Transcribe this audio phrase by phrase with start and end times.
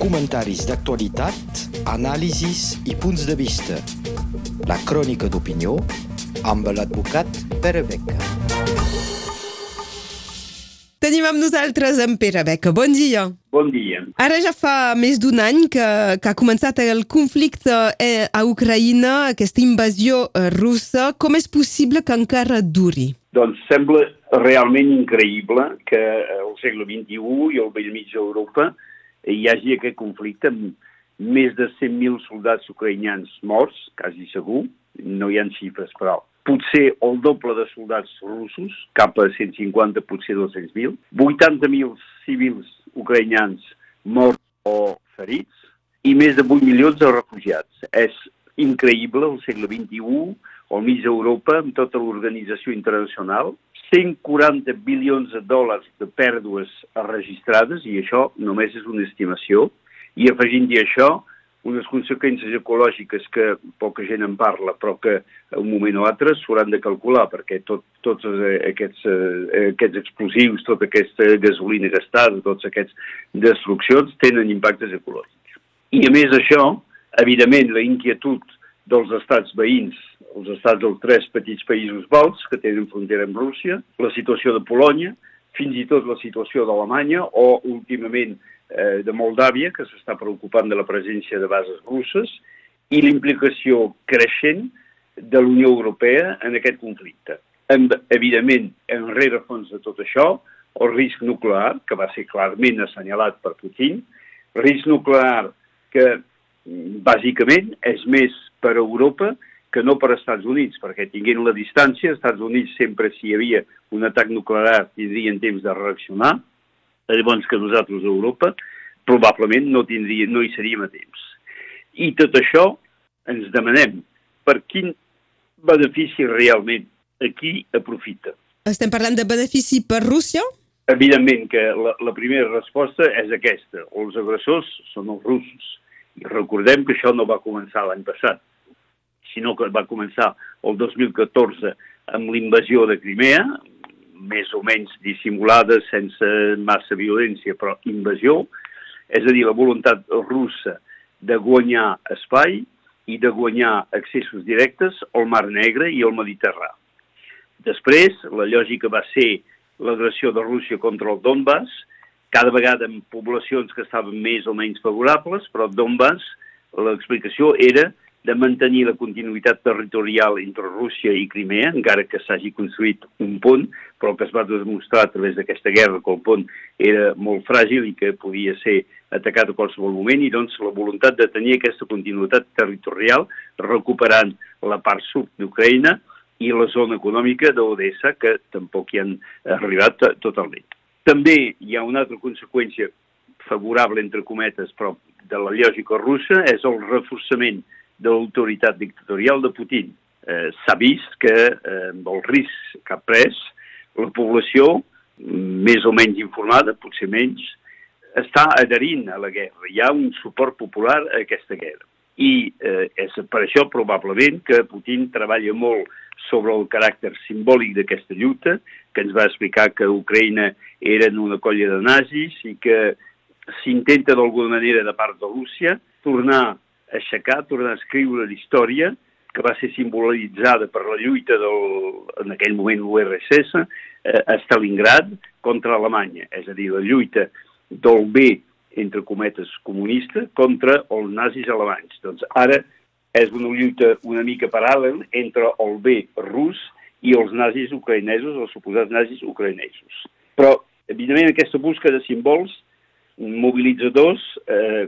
[0.00, 3.78] comentaris d'actualitat, anàlisis i punts de vista.
[4.68, 5.76] La crònica d'opinió
[6.48, 7.28] amb l'advocat
[7.62, 8.16] Pere Beca.
[11.00, 12.74] Tenim amb nosaltres en Pere Beca.
[12.76, 13.24] Bon dia.
[13.52, 14.02] Bon dia.
[14.20, 15.86] Ara ja fa més d'un any que,
[16.20, 21.14] que ha començat el conflicte eh, a Ucraïna, aquesta invasió eh, russa.
[21.16, 23.14] Com és possible que encara duri?
[23.32, 24.04] Doncs sembla
[24.44, 26.04] realment increïble que
[26.36, 28.68] al segle XXI i al vell mig d'Europa
[29.26, 30.72] hi hagi aquest conflicte amb
[31.20, 34.64] més de 100.000 soldats ucraïnians morts, quasi segur,
[35.04, 40.36] no hi ha xifres, però potser el doble de soldats russos, cap a 150, potser
[40.38, 41.92] 200.000, 80.000
[42.24, 43.64] civils ucraïnans
[44.04, 45.68] morts o ferits
[46.08, 47.84] i més de 8 milions de refugiats.
[47.92, 48.16] És
[48.60, 50.22] increïble el segle XXI,
[50.70, 53.54] al mig d'Europa, amb tota l'organització internacional,
[53.90, 56.70] 140 bilions de dòlars de pèrdues
[57.08, 59.68] registrades, i això només és una estimació,
[60.16, 61.10] i afegint-hi això,
[61.68, 63.46] unes conseqüències ecològiques que
[63.82, 65.18] poca gent en parla, però que
[65.58, 68.24] un moment o altre s'hauran de calcular, perquè tot, tots
[68.70, 72.96] aquests, eh, aquests explosius, tota aquesta gasolina gastada, tots aquests
[73.44, 75.60] destruccions tenen impactes ecològics.
[75.92, 76.78] I a més això,
[77.20, 78.56] evidentment, la inquietud
[78.88, 79.98] dels estats veïns,
[80.36, 84.64] els estats dels tres petits països balts que tenen frontera amb Rússia, la situació de
[84.68, 85.14] Polònia,
[85.58, 88.36] fins i tot la situació d'Alemanya o, últimament,
[88.70, 92.30] eh, de Moldàvia, que s'està preocupant de la presència de bases russes,
[92.90, 94.68] i l'implicació creixent
[95.16, 97.38] de la Unió Europea en aquest conflicte.
[97.70, 100.40] Amb, evidentment, en rerefons de tot això,
[100.80, 104.00] el risc nuclear, que va ser clarament assenyalat per Putin,
[104.58, 105.50] risc nuclear
[105.94, 106.06] que,
[107.06, 109.32] bàsicament, és més per Europa
[109.70, 113.62] que no per Estats Units, perquè tinguent la distància, Estats Units sempre si hi havia
[113.94, 116.34] un atac nuclear tindrien temps de reaccionar,
[117.10, 118.52] llavors que nosaltres a Europa
[119.06, 121.26] probablement no, tindria, no hi seríem a temps.
[121.98, 122.66] I tot això
[123.30, 124.00] ens demanem
[124.46, 124.92] per quin
[125.66, 126.86] benefici realment
[127.22, 128.34] aquí aprofita.
[128.70, 130.42] Estem parlant de benefici per Rússia?
[130.90, 133.84] Evidentment que la, la primera resposta és aquesta.
[133.98, 135.74] Els agressors són els russos.
[136.20, 138.40] I recordem que això no va començar l'any passat,
[139.34, 140.32] sinó que va començar
[140.66, 141.74] el 2014
[142.16, 143.44] amb l'invasió de Crimea,
[144.20, 146.30] més o menys dissimulada, sense
[146.60, 148.42] massa violència, però invasió,
[149.08, 150.76] és a dir, la voluntat russa
[151.20, 152.60] de guanyar espai
[153.10, 156.70] i de guanyar accessos directes al Mar Negre i al Mediterrà.
[157.66, 159.40] Després, la lògica va ser
[159.80, 161.72] l'agressió de Rússia contra el Donbass,
[162.30, 166.22] cada vegada amb poblacions que estaven més o menys favorables, però Donbass,
[166.78, 167.88] l'explicació era
[168.22, 173.64] de mantenir la continuïtat territorial entre Rússia i Crimea, encara que s'hagi construït un pont,
[174.00, 176.44] però que es va demostrar a través d'aquesta guerra que el pont
[176.78, 178.82] era molt fràgil i que podia ser
[179.16, 183.26] atacat a qualsevol moment, i doncs la voluntat de tenir aquesta continuïtat territorial
[183.58, 185.96] recuperant la part sud d'Ucraïna
[186.40, 189.16] i la zona econòmica d'Odessa, que tampoc hi han
[189.56, 190.64] arribat totalment.
[191.08, 192.92] També hi ha una altra conseqüència
[193.48, 194.94] favorable, entre cometes, però
[195.30, 197.62] de la lògica russa, és el reforçament
[198.00, 199.92] de l'autoritat dictatorial de Putin.
[200.26, 203.38] Eh, S'ha vist que eh, amb el risc que ha pres,
[204.00, 204.80] la població,
[205.20, 207.42] més o menys informada, potser menys,
[208.16, 209.68] està adherint a la guerra.
[209.68, 211.84] Hi ha un suport popular a aquesta guerra.
[212.20, 215.88] I eh, és per això probablement que Putin treballa molt
[216.28, 218.58] sobre el caràcter simbòlic d'aquesta lluita,
[218.92, 220.50] que ens va explicar que Ucraïna
[220.80, 222.96] eren una colla de nazis i que
[223.62, 226.58] s'intenta d'alguna manera de part de Rússia tornar
[226.96, 228.90] aixecar, tornar a escriure la història
[229.34, 231.60] que va ser simbolitzada per la lluita del,
[232.24, 235.12] en aquell moment l'URSS eh, a Stalingrad
[235.44, 237.28] contra Alemanya, és a dir, la lluita
[237.70, 238.30] del bé,
[238.80, 241.96] entre cometes, comunista contra els nazis alemanys.
[242.04, 242.60] Doncs ara
[243.18, 246.58] és una lluita una mica paral·lel entre el bé rus
[247.02, 250.04] i els nazis ucraïnesos, els suposats nazis ucraïnesos.
[250.38, 250.54] Però,
[250.90, 252.52] evidentment, aquesta busca de símbols
[253.20, 254.86] mobilitzadors eh,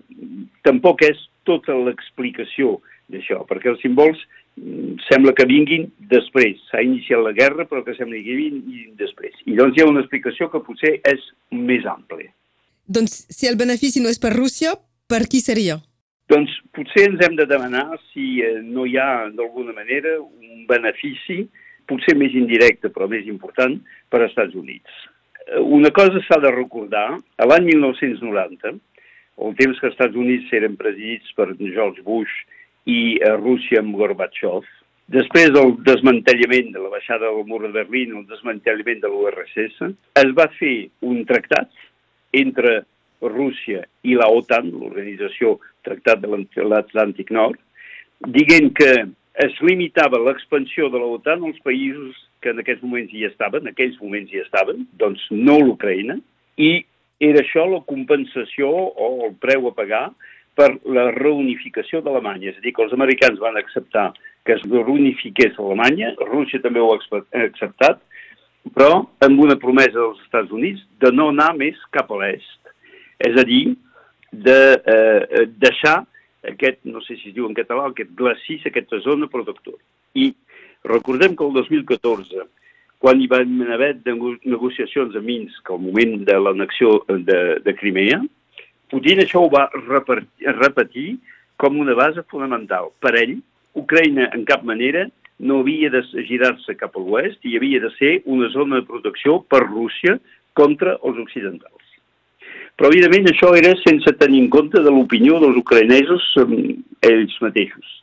[0.64, 1.18] tampoc és
[1.48, 2.78] tota l'explicació
[3.12, 4.20] d'això, perquè els símbols
[4.56, 6.60] mm, sembla que vinguin després.
[6.70, 9.34] S'ha iniciat la guerra, però que sembla que vinguin després.
[9.46, 12.32] I doncs hi ha una explicació que potser és més àmplia.
[12.86, 14.74] Doncs si el benefici no és per Rússia,
[15.08, 15.78] per qui seria?
[16.32, 21.42] Doncs potser ens hem de demanar si eh, no hi ha, d'alguna manera, un benefici,
[21.90, 23.76] potser més indirecte, però més important,
[24.08, 25.02] per als Estats Units.
[25.48, 27.08] Eh, una cosa s'ha de recordar,
[27.50, 28.74] l'any 1990,
[29.40, 32.32] el temps que els Estats Units eren presidits per George Bush
[32.90, 34.66] i a Rússia amb Gorbachev,
[35.12, 39.82] després del desmantellament de la baixada del mur de Berlín, el desmantellament de l'URSS,
[40.22, 41.70] es va fer un tractat
[42.32, 42.82] entre
[43.22, 46.30] Rússia i la OTAN, l'Organització Tractat de
[46.66, 47.58] l'Atlàntic Nord,
[48.26, 48.92] dient que
[49.42, 53.72] es limitava l'expansió de la OTAN als països que en aquests moments hi estaven, en
[53.72, 56.18] aquells moments hi estaven, doncs no l'Ucraïna,
[56.58, 56.82] i
[57.22, 60.06] era això la compensació o el preu a pagar
[60.58, 62.50] per la reunificació d'Alemanya.
[62.50, 64.10] És a dir, que els americans van acceptar
[64.44, 66.98] que es reunifiqués Alemanya, Rússia també ho ha
[67.44, 68.02] acceptat,
[68.74, 72.72] però amb una promesa dels Estats Units de no anar més cap a l'est.
[73.22, 73.76] És a dir,
[74.32, 76.02] de eh, deixar
[76.48, 79.78] aquest, no sé si es diu en català, aquest glacís, aquesta zona protectora.
[80.18, 80.32] I
[80.88, 82.46] recordem que el 2014,
[83.02, 88.20] quan hi van haver negociacions a Minsk al moment de l'anexió de, de Crimea,
[88.92, 91.08] Putin això ho va repetir, repetir
[91.56, 92.90] com una base fonamental.
[93.00, 93.38] Per ell,
[93.78, 95.06] Ucraïna en cap manera
[95.42, 99.40] no havia de girar-se cap a l'oest i havia de ser una zona de protecció
[99.50, 100.18] per Rússia
[100.54, 101.80] contra els occidentals.
[102.76, 106.28] Però, evidentment, això era sense tenir en compte de l'opinió dels ucraïnesos
[107.08, 107.96] ells mateixos.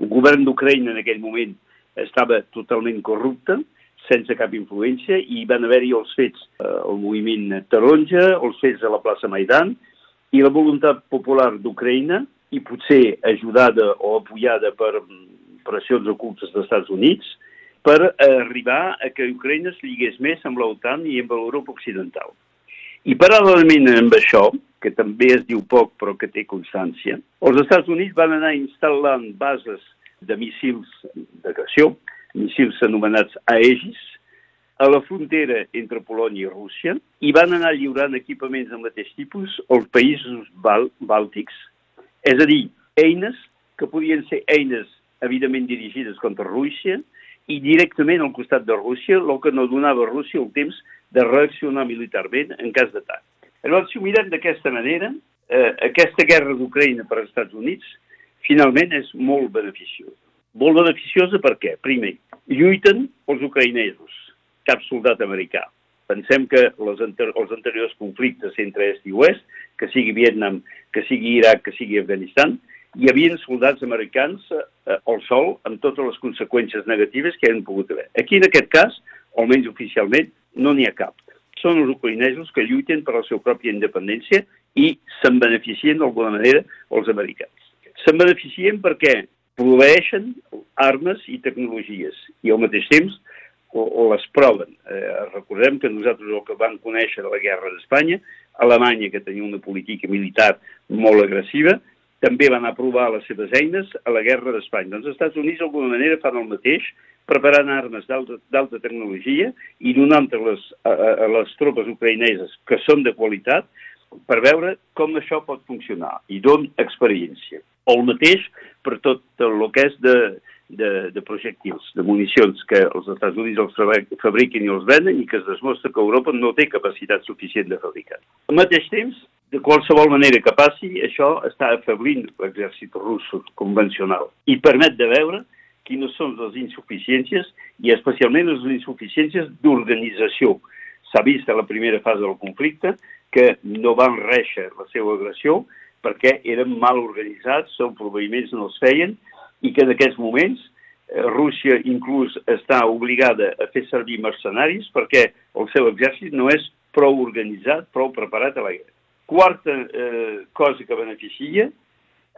[0.00, 1.54] El govern d'Ucraïna en aquell moment
[2.00, 3.60] estava totalment corrupte,
[4.08, 8.90] sense cap influència, i van haver-hi els fets, eh, el moviment taronja, els fets de
[8.90, 9.74] la plaça Maidan,
[10.32, 12.22] i la voluntat popular d'Ucraïna,
[12.52, 14.98] i potser ajudada o apoyada per
[15.64, 17.26] pressions ocultes dels Estats Units,
[17.82, 22.30] per arribar a que Ucraïna es lligués més amb l'OTAN i amb l'Europa Occidental.
[23.02, 24.44] I paral·lelament amb això,
[24.82, 29.32] que també es diu poc però que té constància, els Estats Units van anar instal·lant
[29.38, 29.82] bases
[30.22, 30.90] de missils
[31.42, 31.90] d'agressió,
[32.34, 34.00] missils anomenats Aegis,
[34.82, 39.54] a la frontera entre Polònia i Rússia i van anar lliurant equipaments del mateix tipus
[39.70, 41.54] als països bàl bàltics,
[42.26, 42.64] és a dir,
[42.98, 43.38] eines
[43.78, 44.88] que podien ser eines
[45.22, 46.98] evidentment dirigides contra Rússia
[47.50, 50.78] i directament al costat de Rússia, el que no donava a Rússia el temps
[51.14, 53.22] de reaccionar militarment en cas d'atac.
[53.62, 55.12] Llavors, si ho mirem d'aquesta manera,
[55.48, 57.86] eh, aquesta guerra d'Ucraïna per als Estats Units
[58.46, 60.18] finalment és molt beneficiosa.
[60.60, 61.76] Molt beneficiosa per què?
[61.80, 62.16] Primer,
[62.52, 64.18] lluiten els ucraïnesos,
[64.68, 65.64] cap soldat americà.
[66.10, 69.40] Pensem que les anter els anteriors conflictes entre est i oest,
[69.80, 70.60] que sigui Vietnam,
[70.92, 72.58] que sigui Iraq, que sigui Afganistan,
[73.00, 77.90] hi havia soldats americans eh, al sol amb totes les conseqüències negatives que han pogut
[77.94, 78.10] haver.
[78.20, 78.98] Aquí, en aquest cas,
[79.40, 80.28] almenys oficialment,
[80.60, 81.16] no n'hi ha cap.
[81.62, 84.44] Són els ucraïnesos que lluiten per la seva pròpia independència
[84.76, 86.60] i se'n beneficien d'alguna manera
[86.92, 87.70] els americans.
[88.04, 89.22] Se'n beneficien perquè
[89.58, 90.32] proveeixen
[90.80, 93.18] armes i tecnologies i al mateix temps
[93.72, 94.74] o, o les proven.
[94.88, 98.20] Eh, recordem que nosaltres el que vam conèixer de la guerra d'Espanya,
[98.64, 100.54] Alemanya, que tenia una política militar
[100.88, 101.78] molt agressiva,
[102.22, 104.92] també van aprovar les seves eines a la guerra d'Espanya.
[104.92, 106.84] Doncs els Estats Units d'alguna manera fan el mateix,
[107.26, 113.14] preparant armes d'alta tecnologia i donant-les a, a, a les tropes ucraïneses que són de
[113.18, 113.68] qualitat
[114.28, 117.62] per veure com això pot funcionar i don experiència.
[117.86, 118.44] O el mateix
[118.86, 120.16] per tot el que és de,
[120.72, 125.26] de, de projectils, de municions que els Estats Units els fabriquen i els venen i
[125.28, 128.20] que es demostra que Europa no té capacitat suficient de fabricar.
[128.48, 129.18] Al mateix temps,
[129.52, 133.26] de qualsevol manera que passi, això està afeblint l'exèrcit rus
[133.60, 135.42] convencional i permet de veure
[135.88, 137.48] quines són les insuficiències
[137.84, 140.56] i especialment les insuficiències d'organització.
[141.10, 142.94] S'ha vist a la primera fase del conflicte
[143.32, 145.62] que no van reixer la seva agressió
[146.02, 149.16] perquè eren mal organitzats, els proveïments no els feien
[149.62, 155.28] i que en aquests moments eh, Rússia inclús està obligada a fer servir mercenaris perquè
[155.58, 158.90] el seu exèrcit no és prou organitzat, prou preparat a la guerra.
[159.32, 161.70] Quarta eh, cosa que beneficia,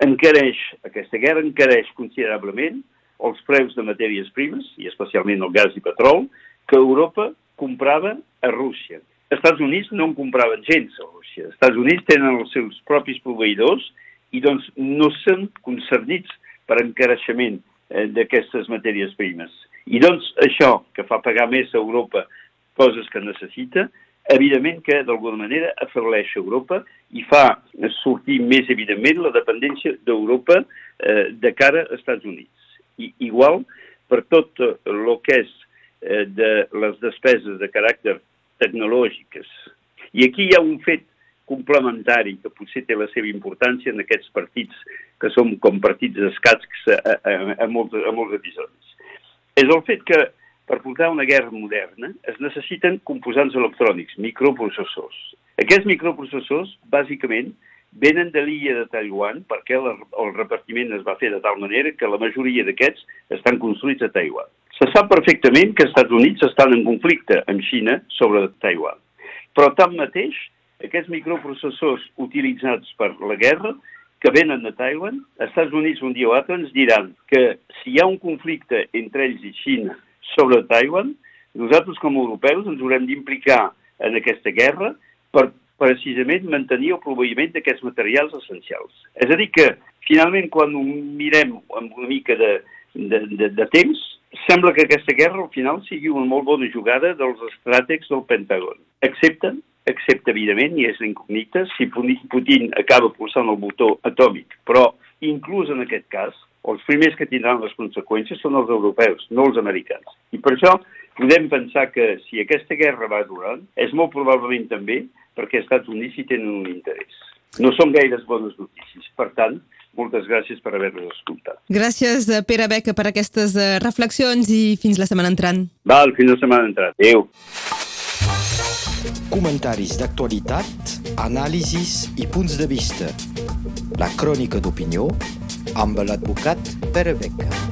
[0.04, 2.83] encareix, aquesta guerra encareix considerablement
[3.25, 6.28] els preus de matèries primes, i especialment el gas i petrol,
[6.71, 9.00] que Europa comprava a Rússia.
[9.35, 11.49] Els Estats Units no en compraven gens a Rússia.
[11.49, 13.83] Els Estats Units tenen els seus propis proveïdors
[14.31, 16.31] i doncs no són concernits
[16.71, 19.50] per encareixement eh, d'aquestes matèries primes.
[19.91, 22.23] I doncs això, que fa pagar més a Europa
[22.79, 23.88] coses que necessita,
[24.31, 27.57] evidentment que d'alguna manera afebleix Europa i fa
[28.05, 32.79] sortir més evidentment la dependència d'Europa eh, de cara als Estats Units.
[33.03, 33.64] I, igual
[34.07, 35.50] per tot el que és
[36.07, 38.21] eh, de les despeses de caràcter
[38.62, 39.50] tecnològiques.
[40.14, 41.04] I aquí hi ha un fet
[41.50, 44.78] complementari que potser té la seva importància en aquests partits
[45.20, 47.34] que som com partits escacs a, a,
[47.64, 48.96] a, molts, a molts episodis.
[49.61, 50.20] És el fet que
[50.68, 55.18] per portar una guerra moderna es necessiten composants electrònics, microprocessors.
[55.61, 57.52] Aquests microprocessors, bàsicament,
[57.94, 62.11] venen de l'illa de Taiwan perquè el repartiment es va fer de tal manera que
[62.11, 63.04] la majoria d'aquests
[63.37, 64.49] estan construïts a Taiwan.
[64.75, 68.99] Se sap perfectament que els Estats Units estan en conflicte amb Xina sobre Taiwan.
[69.54, 70.35] Però tanmateix,
[70.83, 73.75] aquests microprocessors utilitzats per la guerra
[74.25, 77.45] que venen de Taiwan, els Estats Units un dia o altre ens diran que
[77.81, 79.95] si hi ha un conflicte entre ells i Xina
[80.33, 81.12] sobre Taiwan,
[81.54, 83.69] nosaltres com a europeus ens haurem d'implicar
[84.02, 84.95] en aquesta guerra
[85.31, 88.90] per precisament mantenir el proveïment d'aquests materials essencials.
[89.23, 89.69] És a dir que,
[90.09, 92.52] finalment, quan ho mirem amb una mica de,
[92.95, 94.02] de, de, de temps,
[94.47, 98.81] sembla que aquesta guerra al final sigui una molt bona jugada dels estratègics del Pentàgon.
[99.07, 104.57] Accepten excepte, evidentment, i és incògnita, si Putin acaba pulsant el botó atòmic.
[104.69, 104.87] Però,
[105.25, 106.37] inclús en aquest cas,
[106.71, 110.17] els primers que tindran les conseqüències són els europeus, no els americans.
[110.33, 110.79] I per això
[111.19, 115.05] podem pensar que si aquesta guerra va durant, és molt probablement també
[115.37, 117.21] perquè els Estats Units hi tenen un interès.
[117.61, 119.07] No són gaires bones notícies.
[119.19, 119.61] Per tant,
[119.98, 121.60] moltes gràcies per haver-nos escoltat.
[121.72, 125.66] Gràcies, eh, Pere Beca, per aquestes eh, reflexions i fins la setmana entrant.
[125.84, 126.94] Val, fins la setmana entrant.
[126.98, 127.28] Adéu.
[129.34, 133.10] Comentaris d'actualitat, anàlisis i punts de vista.
[133.98, 135.08] La crònica d'opinió
[135.74, 137.63] amb l'advocat Pere Beca.